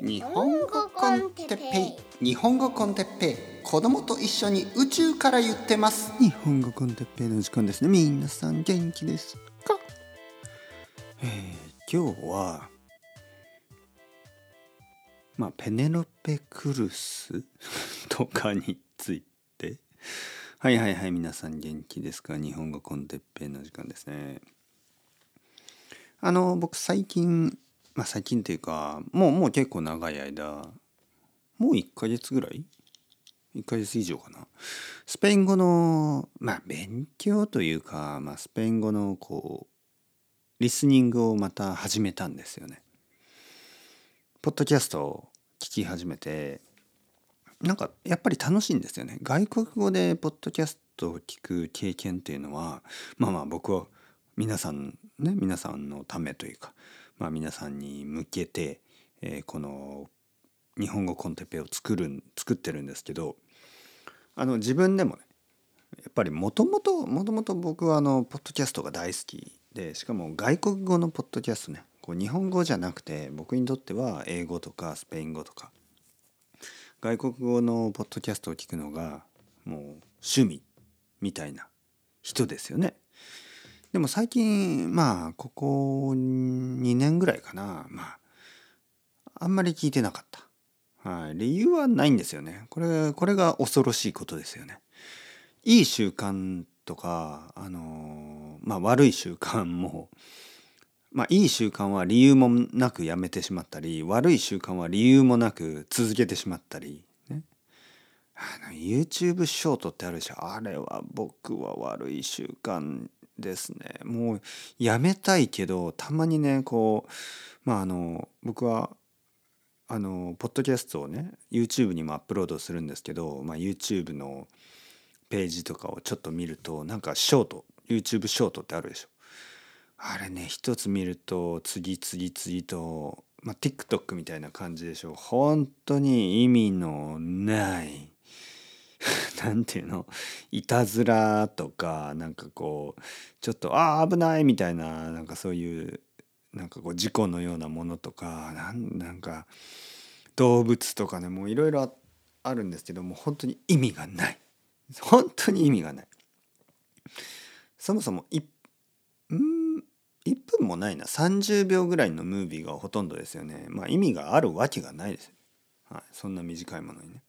[0.00, 2.24] 日本語コンテッペイ。
[2.24, 3.36] 日本語コンテッペイ。
[3.64, 6.12] 子供と一緒に宇宙から言ってます。
[6.18, 7.88] 日本語コンテッペイの時間ですね。
[7.88, 9.36] 皆さん元気です。
[9.36, 9.42] か
[11.22, 12.68] えー、今日は
[15.36, 17.42] まあペネロペクルス
[18.08, 19.22] とかについ
[19.56, 19.78] て。
[20.60, 22.36] はいはいはい皆さん元気ですか？
[22.36, 24.40] 日本語コンテッペイの時間ですね。
[26.20, 27.58] あの僕最近
[27.98, 30.62] まあ最近というかもうもう結構長い間
[31.58, 32.62] もう1ヶ月ぐらい
[33.56, 34.46] ？1ヶ月以上かな？
[35.04, 42.82] スペイン語のまあ勉強というか、まあ、スペイン語のこうリスニングをまた始めたんですよね。
[44.42, 45.28] ポッドキャストを
[45.60, 46.60] 聞き始めて
[47.60, 49.18] なんかやっぱり楽しいんですよね。
[49.24, 52.84] 外国語でポッドキャストを聞く経験っていうのは
[53.16, 53.86] まあまあ僕は
[54.36, 56.72] 皆さんね皆さんのためというか
[57.18, 58.80] まあ、皆さんに向けて、
[59.20, 60.08] えー、この
[60.78, 63.36] 日本語コンテペを作る作ってるんですけど
[64.36, 65.22] あの自分でもね
[65.98, 75.72] やっぱりもともともともと僕はあのポッドキャストが大好きでしかも外国語のポッドキャストねこう日本語じゃなくて僕にとっては英語とかスペイン語とか
[77.00, 79.24] 外国語のポッドキャストを聞くのが
[79.64, 79.80] もう
[80.22, 80.62] 趣味
[81.20, 81.68] みたいな
[82.22, 82.94] 人ですよね。
[83.92, 88.18] でも最近まあここ2年ぐらいかなまあ
[89.40, 90.48] あんまり聞いてなかった。
[91.08, 92.66] はい、理由はないんですよね。
[92.70, 94.80] これこれが恐ろしいことですよね。
[95.64, 100.08] いい習慣とかあのまあ悪い習慣も
[101.12, 107.04] まあいい習慣は理由もなくやめてしまったり悪い習慣は理由もなく続けてしまったり。
[108.40, 113.08] あの YouTube ショートってあるでしょあれは僕は悪い習慣
[113.38, 114.00] ですね。
[114.04, 114.40] もう
[114.78, 117.10] やめたいけどたまにねこう
[117.64, 118.90] まああの僕は
[119.88, 124.46] あのポッドキャストをね YouTube にもアップロードするんですけど、まあ、YouTube の
[125.30, 129.08] ページとかをちょっと見るとなんかショート YouTube ショートってあるでしょ。
[129.96, 135.14] あれね一つ見ると次々次と、まあ、TikTok みたいな感じでしょ。
[135.14, 138.07] 本当に意味のない
[139.44, 140.06] 何て言うの？
[140.50, 143.02] いたずらとかなんかこう
[143.40, 146.00] ちょっとああ危ないみたいななんかそういう
[146.52, 149.46] なんかこう事故のようなものとかなんか
[150.36, 151.96] 動物とかねもういろいろ
[152.42, 154.38] あるんですけども本当に意味がない。
[155.00, 156.08] 本当に意味がない。
[157.78, 158.42] そもそも1
[159.34, 159.84] ん
[160.24, 161.04] 1分もないな。
[161.04, 163.66] 30秒ぐらいのムービーがほとんどですよね。
[163.68, 165.32] まあ意味があるわけがないです、
[165.90, 167.22] はい、そんな短いものにね。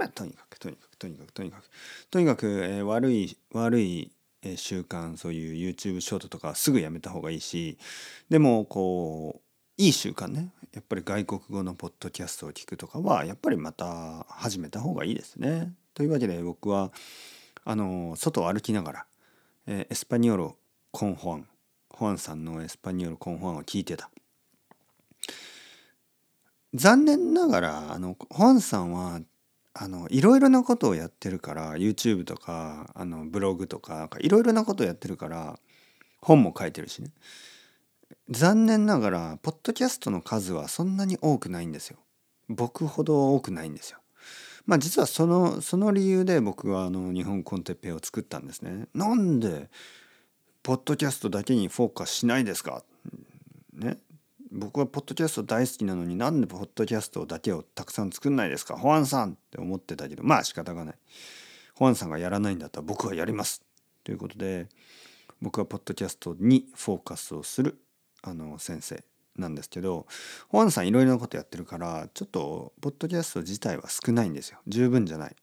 [0.00, 1.70] まあとにかくとにかくとにかくとにかく
[2.10, 4.10] とにかく、えー、悪い悪い
[4.42, 7.76] え習慣そういう YouTube ショートとかすぐやめた方がいいし
[8.30, 15.72] でもこういい習慣ねやっぱり外国語のポッドキャストを聞くとかはやっぱりまた始めた方がいいですね。
[15.94, 16.92] というわけで僕は
[17.64, 19.06] あの外を歩きながら、
[19.66, 20.56] えー、エスパニョロ
[20.92, 21.48] コンホアン
[21.90, 24.10] ホアンさんのエスパニョロコンホアンを聞いてた。
[26.72, 29.20] 残念ながらあのホアンさんは
[29.72, 35.58] あのいろいろなことをやってるから YouTube とかあのブログとかいろいろなことをやってるから
[36.20, 37.12] 本も書いてるしね。
[38.28, 41.98] 残念ながらポッドキャストの数はそんなに多くないんですよ。
[42.48, 43.98] 僕ほど多くないんですよ。
[44.66, 48.86] まあ実はそのその理由で僕はあの日本コンテッペイを作ったんですね。
[48.94, 49.70] なんで
[50.62, 52.89] ポッドキャストだけにフォーカスしないですかね
[54.52, 58.76] 僕はポッドキャスト大好きなのになんでポッドキャストだけをたくさん作んないですか？
[58.76, 60.94] ホアンさんって思ってたけどまあ仕方がない。
[61.74, 63.62] ホアンさんがやらないんだったら僕はやります。
[64.02, 64.66] ということで
[65.40, 67.80] 僕はポッドキャストにフォーカスをする
[68.22, 69.04] あの先生
[69.36, 70.06] なんですけど
[70.48, 74.58] ホアンさんいろいろなことやってるからちょっとポッドキャスト自体は少ないんですよ。
[74.66, 75.36] 十分じゃない。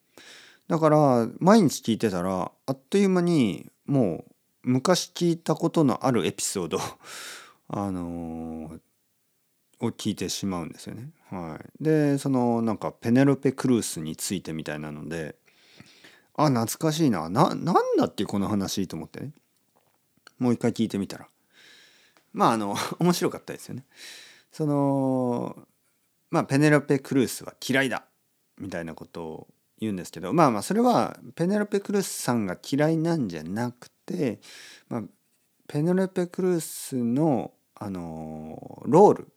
[0.67, 4.31] だから毎日聞いてたらあっという間にもう
[4.63, 6.79] 昔聞いたことのあるエピソード
[7.69, 8.79] あのー、
[9.79, 11.09] を聞いてしまうんですよね。
[11.29, 15.35] はい、でそのなんかペネロペ・クルースについてみたいなので
[16.35, 17.29] あ懐かしいな。
[17.29, 19.31] ななんだっけこの話と思ってね。
[20.39, 21.27] もう一回聞いてみたら。
[22.33, 23.85] まああの 面白かったですよね。
[24.51, 25.57] その
[26.29, 28.05] まあペネロペ・クルースは嫌いだ。
[28.59, 29.47] みたいなことを
[29.79, 34.39] 言うんですけどまあまあそれはペネロペ・クルースさんが嫌いなんじゃなくて、
[34.89, 35.03] まあ、
[35.67, 39.27] ペネロペ・クルースのあのロール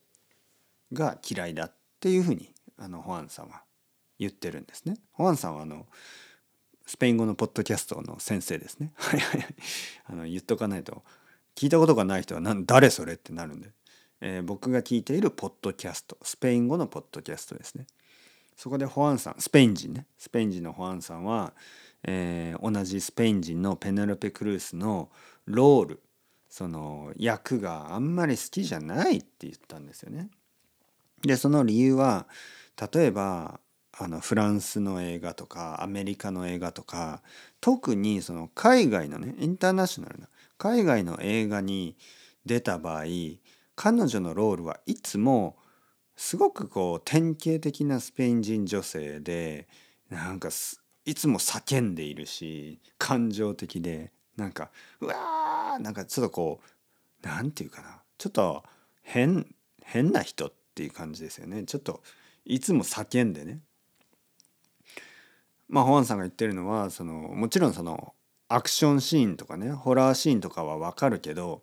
[0.93, 3.63] が嫌いだっていうふうにあのホアンさんは
[4.19, 4.97] 言ってるんですね。
[5.13, 5.87] ホアンさんはあの
[6.87, 8.93] スペイン語のポッドキャストの先生ですね。
[8.97, 9.47] はいはい
[10.07, 11.03] あの言っとかないと
[11.55, 13.71] 聞いたことがない人は何誰それってなるんで
[14.21, 17.87] えー、僕が聞いているポッドキャストスペイン語のポッドキャストですね
[18.57, 21.55] そこでホアンさんスペイン人ねスペイン人のホアンさんは、
[22.03, 25.11] えー、同じスペイン人のペネロペ・クルースの
[25.47, 26.03] ロール
[26.51, 30.29] その役があんまり好きじゃないって言ったんですよね。
[31.23, 32.27] でその理由は
[32.93, 33.61] 例えば
[33.93, 37.23] あのフランスの映画とかアメリカの映画とか
[37.61, 41.97] 特にその海外のねインターナショナルな海外の映画に
[42.47, 43.05] 出た場合
[43.77, 45.57] 彼女のロールはいつも
[46.17, 49.69] すごくこう典型的なスペイン人女性で
[50.11, 50.49] なんか
[51.05, 54.71] いつも叫んでいるし感情的でなんか
[55.01, 58.63] うわーなんかちょっとこう何て言うかなちょっと
[59.03, 59.47] 変
[59.83, 61.65] 変な人ってていう感じですよね。
[61.65, 62.03] ちょっと
[62.47, 63.61] いつも叫んでね。
[65.69, 68.15] まあホアンさんが言ってるのはそのもちろんその
[68.49, 71.63] アクションシーンとかねホラーシーンとかはわかるけど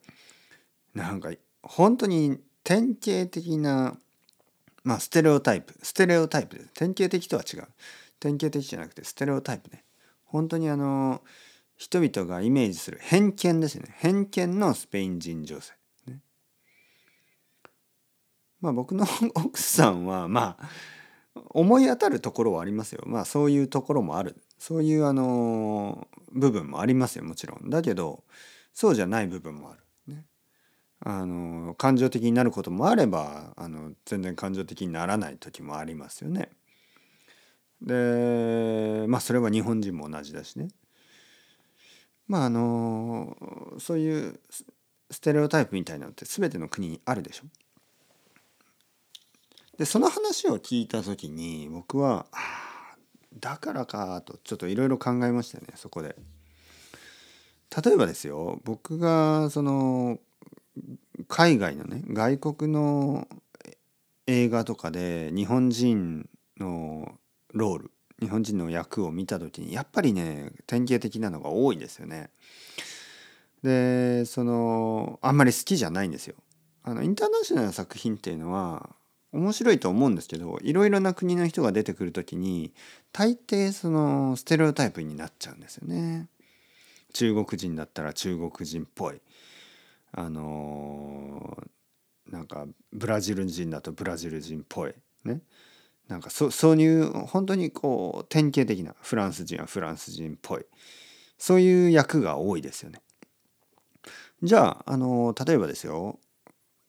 [0.93, 1.31] なんか
[1.63, 3.97] 本当に典型的な
[4.83, 5.73] まあステレオタイプ。
[5.81, 6.73] ステレオタイプです。
[6.75, 7.67] 典型的とは違う。
[8.19, 9.83] 典型的じゃなくてステレオタイプね。
[10.25, 11.23] 本当にあの
[11.75, 13.95] 人々がイメージする偏見ですね。
[13.97, 15.73] 偏見のスペイン人女性、
[18.61, 19.05] まあ僕の
[19.35, 20.69] 奥さんはまあ
[21.51, 28.23] 思い当たるところはありますよまあそういうところもあるそういうあの部分もありますよもちろんだけど
[28.73, 29.83] そうじゃない部分もある。
[30.13, 30.25] ね、
[30.99, 36.51] あの感情的になることもあればあの全然感情的にならない時もありますよね。
[37.81, 40.67] でまあそれは日本人も同じだしね。
[42.27, 43.35] まああの
[43.79, 44.39] そういう
[45.09, 47.45] ステレオタイプみたいなのって全ての国にあるでしょ。
[49.77, 52.37] でその話を聞いた時に僕はあ
[53.39, 56.15] だからかとちょっといろいろ考えましたねそこで。
[57.85, 60.19] 例えばですよ僕がその
[61.27, 63.27] 海外のね外国の
[64.25, 66.29] 映画とかで日本人
[66.59, 67.13] の
[67.53, 72.29] ロール日本人の役を見た時にやっぱりね典型的なのが多いですよね。
[73.63, 76.35] でそのあんまり好きじゃないんですよ。
[76.83, 78.89] あのインターナショナルな作品っていうのは
[79.33, 82.73] 面白いと思うんですけどいろいろな国の人が出てくる時に
[83.11, 86.29] 大抵そのステレオタイプになっちゃうんですよね。
[87.13, 89.21] 中国人だったら中国人っぽい。
[90.11, 94.93] あのー、なんかブラジル人だとブラジル人っぽい。
[95.25, 95.41] ね。
[96.07, 100.65] なんかそそういう本当にこう典型的なフランス人はフランス人っぽい。
[101.37, 103.01] そういう役が多いですよね。
[104.43, 106.19] じゃあ、あの例えばですよ。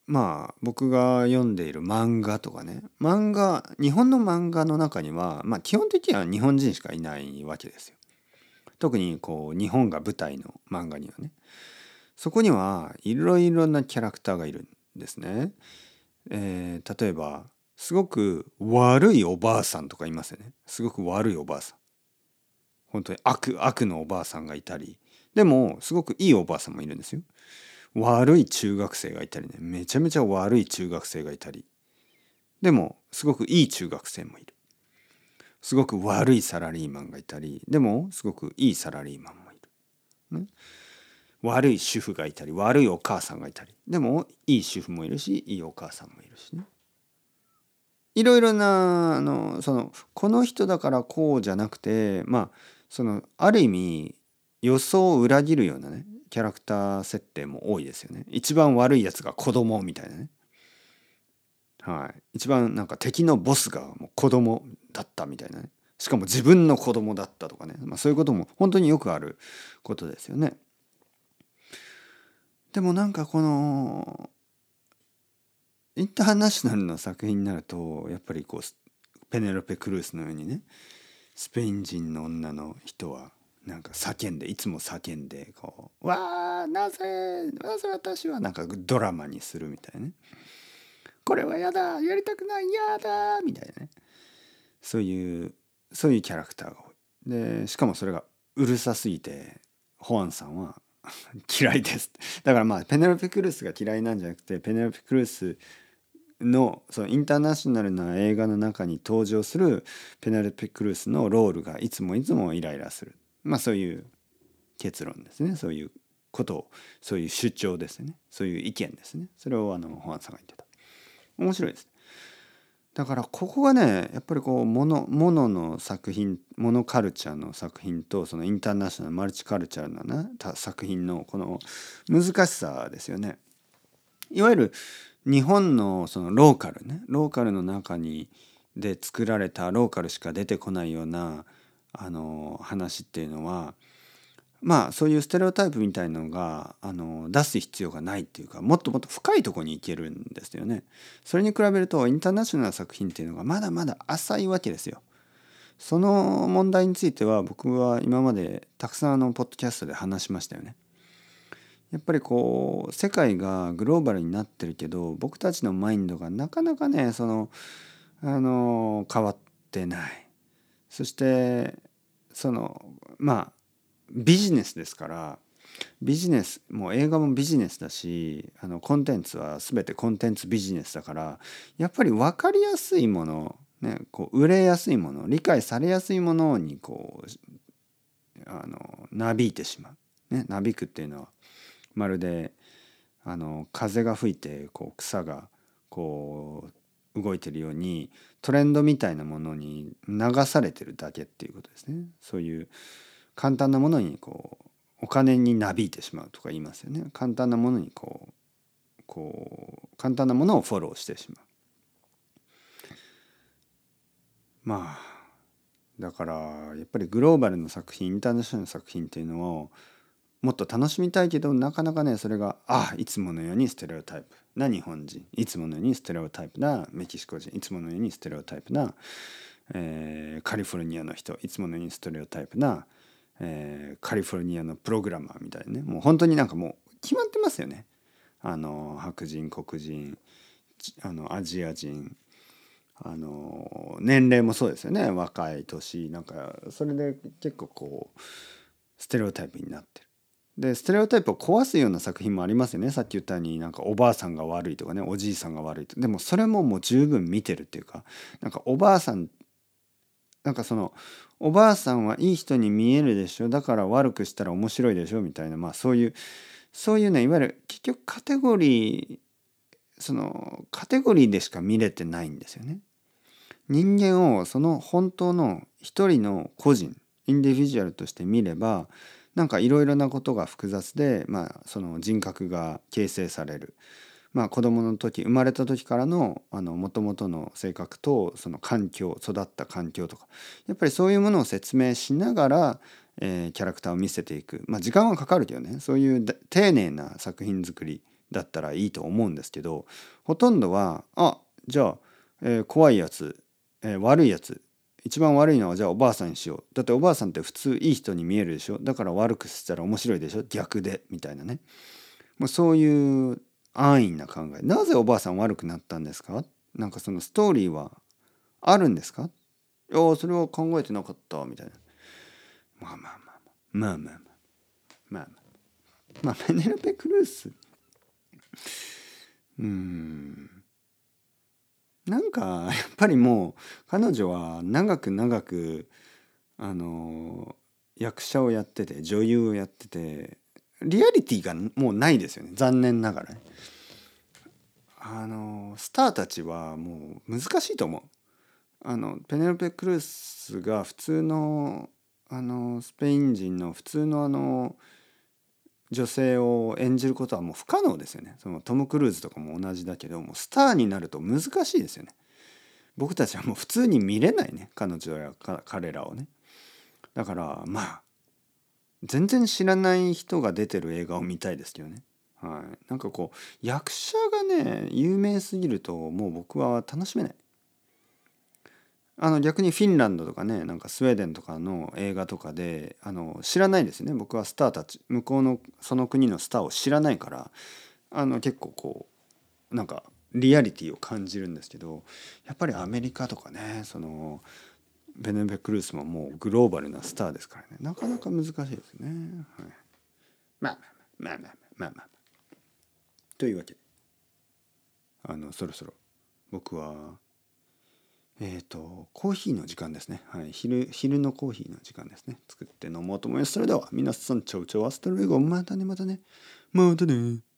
[0.09, 2.81] まあ僕が読んでいる漫画とかね。
[2.99, 7.95] 漫画日本の漫画の中には、まあ、基本的には日本人しかいないわけですよ。
[8.79, 11.31] 特にこう日本が舞台の漫画にはね。
[12.15, 14.67] そこにはいろいろなキャラクターがいる
[14.97, 15.51] んですね。
[16.31, 17.43] えー、例えば
[17.77, 20.53] すごく悪いおばあさんとかいますよね。
[20.65, 21.77] すごく悪いおばあさん。
[22.87, 24.97] 本当に悪悪のおばあさんがいたり。
[25.35, 27.21] でもすごくいいおばあさんもいるんですよ。
[27.95, 31.65] 悪い中学生がいたりねめちゃめちゃ悪い中学生がいたり。
[32.61, 34.53] でもすごくいい中学生もいる。
[35.61, 37.61] すごく悪いサラリーマンがいたり。
[37.67, 39.55] でもすごくいいサラリーマンもい
[40.31, 40.47] る、ね、
[41.41, 43.73] 悪い主婦がいたり悪いお母さんがいたり。
[43.87, 46.63] でもいい主婦もいるしいいお母さんもいるしね。
[48.15, 52.57] いろいろなあのそのこの人だからこうじゃなくてまあ
[52.89, 54.15] そのある意味
[54.61, 58.25] 予想を裏切るようなねキャラクター設定も多いですよね。
[58.27, 60.29] 一番悪いやつが子供みたいなね。
[61.81, 65.69] はい、一番なんか敵のボスがもう子供だったみたいなね。
[65.97, 69.37] しかも自分の子供だったとかね、まあ、そういうことも本当によくある
[69.83, 70.57] ことですよね。
[72.71, 74.29] でもなんかこの
[75.95, 78.61] インターナショナルの作品になるとやっぱりこう
[79.29, 80.61] ペネロペ・クルースのようにね
[81.35, 83.31] スペイン人の女の人は
[83.69, 90.13] なんか叫んでいつも叫んでこう「わあなぜなぜ私は」なんかドラマにするみたいなね
[91.23, 93.89] 「これはやだやりたくないやだ」みたいなね。
[94.81, 95.53] そういう
[95.91, 96.95] そういうキャラクターが多い。
[97.29, 98.23] でしかもそれが
[98.55, 99.59] うるさすぎて
[99.97, 100.81] ホアンさんは
[101.59, 102.11] 嫌いです。
[102.43, 105.57] だからまあペネロペ・クルースが嫌いなんじゃなくてペネロペ・クルース
[106.41, 109.83] のそのインターナショナルな映画の中に登場する
[110.21, 113.15] ペネルペ・クルースのロールがいつもいつもイライラする。
[113.49, 114.05] まあそういう
[114.77, 115.55] 結論ですね。
[115.55, 115.91] そういう
[116.31, 118.15] ことをそういう主張ですね。
[118.29, 119.27] そういう意見ですね。
[119.37, 120.65] それをあのホアンさんが言ってた。
[121.39, 121.87] 面白いです
[122.93, 131.59] だからここがねやっぱりこうものものの作品モノカルチャーの作品とそのインターナショナルマルチカルチャーなね作品のこの
[132.09, 133.37] 難しさですよね。
[134.31, 134.73] いわゆる
[135.25, 137.01] 日本のそのローカルね。
[137.07, 138.29] ローカルの中に
[138.75, 141.45] で作られたローカルしか出てこないような
[141.93, 143.73] あの話っていうのは
[144.61, 150.83] まあそういうステレオタイプみたいのがあの出す必要がないっていうかもっともっと深いとこに行けるんですよね。
[151.23, 155.01] それに比べるとインターナショナルな作品っていうのがまだまだ浅いわけですよ。
[155.77, 160.75] その問題については僕は今までたくさんあのポッドキャストで話しましたよね。
[161.91, 167.49] やっぱりこう世界がグローバルになってるけど僕たちのマインドがなかなかねその
[168.21, 169.37] あの変わっ
[169.71, 170.28] てない
[170.89, 171.75] そして
[172.33, 172.83] その
[173.17, 173.51] まあ
[174.11, 175.39] ビジネスですから
[176.01, 181.39] ビジネスもう映画もビジネスだしあのコンテンツは全てコンテンツビジネスだから
[181.77, 189.91] やっぱり分かりやすいもの、ね、こう売れやすいもの理解されやすいものにこうあのなびいてしま
[190.31, 191.27] う、ね、なびくっていうのは
[191.93, 192.51] まるで
[193.23, 195.49] あの風が吹いてこう草が
[195.89, 196.78] こう
[197.15, 198.09] 動いてるように
[198.41, 202.05] トレンドみたいなものに流されてるだけっていうことですね。
[202.21, 202.67] そういう
[203.35, 204.69] 簡単なものにこう
[205.01, 207.05] お金になびいてしまうとか言いますよね。
[207.13, 211.45] 簡単なものにこうこう簡単なものをフォローしてしまう。
[214.63, 215.09] まあ
[215.99, 216.33] だから
[216.75, 219.71] やっぱりグローバルの作品インターナショナルの作品っていうのを
[220.41, 225.25] もっと楽しみたいけどなかなかねそれがあいつものようにステレオタイプな日本人？
[225.35, 227.49] いつものようにステレオタイプなメキシコ人。
[227.55, 228.93] いつものようにステレオタイプな、
[229.73, 231.37] えー、カリフォルニアの人。
[231.41, 232.85] いつものようにステレオタイプな
[233.41, 235.81] えー、カリフォルニアのプログラマーみたいなね。
[235.81, 237.85] もう本当になんかもう決まってますよね。
[238.41, 240.17] あの白人黒人
[241.01, 242.17] あのアジア人。
[243.01, 245.09] あの年齢もそうですよね。
[245.09, 246.09] 若い年。
[246.09, 248.19] なんかそれで結構こう
[248.97, 250.08] ステレオタイプになってる。
[250.59, 252.91] でステレオタイプを壊すような作品もありますよね。
[252.91, 255.97] さっき言ったようになんかおばあさんが悪いとかねおじいさんが悪いと。
[255.97, 258.03] でもそれももう十分見てるっていうか
[258.41, 259.29] なんかおばあさん
[260.43, 260.93] なんかその
[261.39, 263.47] おばあさんはいい人に見えるでしょ。
[263.47, 265.21] だから悪くしたら面白いでしょ。
[265.21, 266.13] みたいなまあそういう
[266.73, 272.79] そういうねいわゆる結局カテゴリーそのカテゴリーでしか見れてないんですよね。
[273.69, 276.97] 人間をその本当の一人の個人
[277.27, 278.89] インディビジュアルとして見れば
[279.35, 283.75] なんかいろいろなことが複雑で、まあ、その人格が形成される。
[284.31, 290.27] まあ、子どもの時生まれた時からのもともとの性格とその環境育った環境とか。
[290.67, 292.79] やっぱりそういうものを説明しながら、
[293.21, 295.79] えー、キャラクターを見せていく、まあ、時間はかかるけどね。
[295.79, 299.85] そういう丁寧な作品作りだったらいいと思うんですけど
[300.23, 301.97] ほとんどはあじゃあ、
[302.41, 303.41] えー、怖いやつ、
[303.83, 304.61] えー、悪いやつ
[305.03, 306.63] 一番悪いのはじゃあおばあさんにしよう。
[306.73, 308.77] だっておばあさんって普通いい人に見えるでしょ？
[308.79, 310.43] だから悪くしたら面白いでしょ？
[310.43, 311.03] 逆で。
[311.09, 311.59] みたいなね。
[312.37, 313.41] もうそういう
[313.73, 314.61] 安易な考え。
[314.61, 316.43] なぜおばあさん悪くなったんですか？
[316.75, 317.91] なんかそのストーリーは
[318.61, 319.29] あるんですか
[319.91, 321.71] いやそれは考えてなかったみたいな。
[322.79, 323.51] まあまあまあまあ。
[323.71, 324.19] まあまあまあ。
[325.09, 325.27] まあ
[326.23, 326.35] まあ。
[326.35, 327.49] ペネロペ・クルース。
[329.59, 330.58] うん。
[332.09, 333.53] なんか やっぱりもう
[333.87, 335.87] 彼女は長く長く
[336.57, 337.55] あの
[337.95, 340.37] 役者をやってて女優をやってて
[340.81, 343.41] リアリティがもうないですよね残念ながらね。
[345.01, 348.01] あのスターたちはもう難しいと思う。
[348.81, 351.89] あのペネロペ・クルースが普通の
[352.29, 354.75] あのスペイン人の普通のあの
[355.91, 358.35] 女性を演じることはもう不可能ですよね。
[358.37, 362.09] そのトム・クルーズとかも同じだけどもスターになると難しいですよね。
[362.97, 365.31] 僕たちはもう普通に見れないね彼女や
[365.65, 366.27] 彼らをね。
[367.13, 368.01] だからまあ
[369.03, 372.03] 全然知らない人が出てる映画を見たいですけどね。
[372.41, 377.35] はい、なんかこう役者がね有名すぎるともう僕は楽しめない。
[379.21, 384.13] あの逆にフィンランドとかねなんかスウェーデンとかの映画とかであの知らないですね。
[384.13, 387.51] 僕はスターたち向こうのその国のスターを知らないから
[388.11, 389.07] あの結構こ
[389.71, 392.03] うなんかリアリティを感じるんですけど
[392.45, 394.41] やっぱりアメリカとかねその
[395.17, 397.77] ベネベ・クルースももうグローバルなスターですからね。
[397.81, 399.45] なかなか難しいですね。
[399.57, 399.67] はい、
[400.61, 400.77] まあ
[401.19, 402.07] まあまあまあまあまあまあ。
[403.37, 403.79] というわけで
[405.23, 405.93] あのそろそろ
[406.51, 407.17] 僕は
[408.39, 412.39] えっ、ー、とコーヒーの時間ですね、はい、昼昼のコーヒーの時間ですね。
[412.47, 413.53] 作って飲もうと思います。
[413.53, 416.21] それでは皆さんちょうちょうアストレゴまたねまたね。
[416.71, 417.48] またね。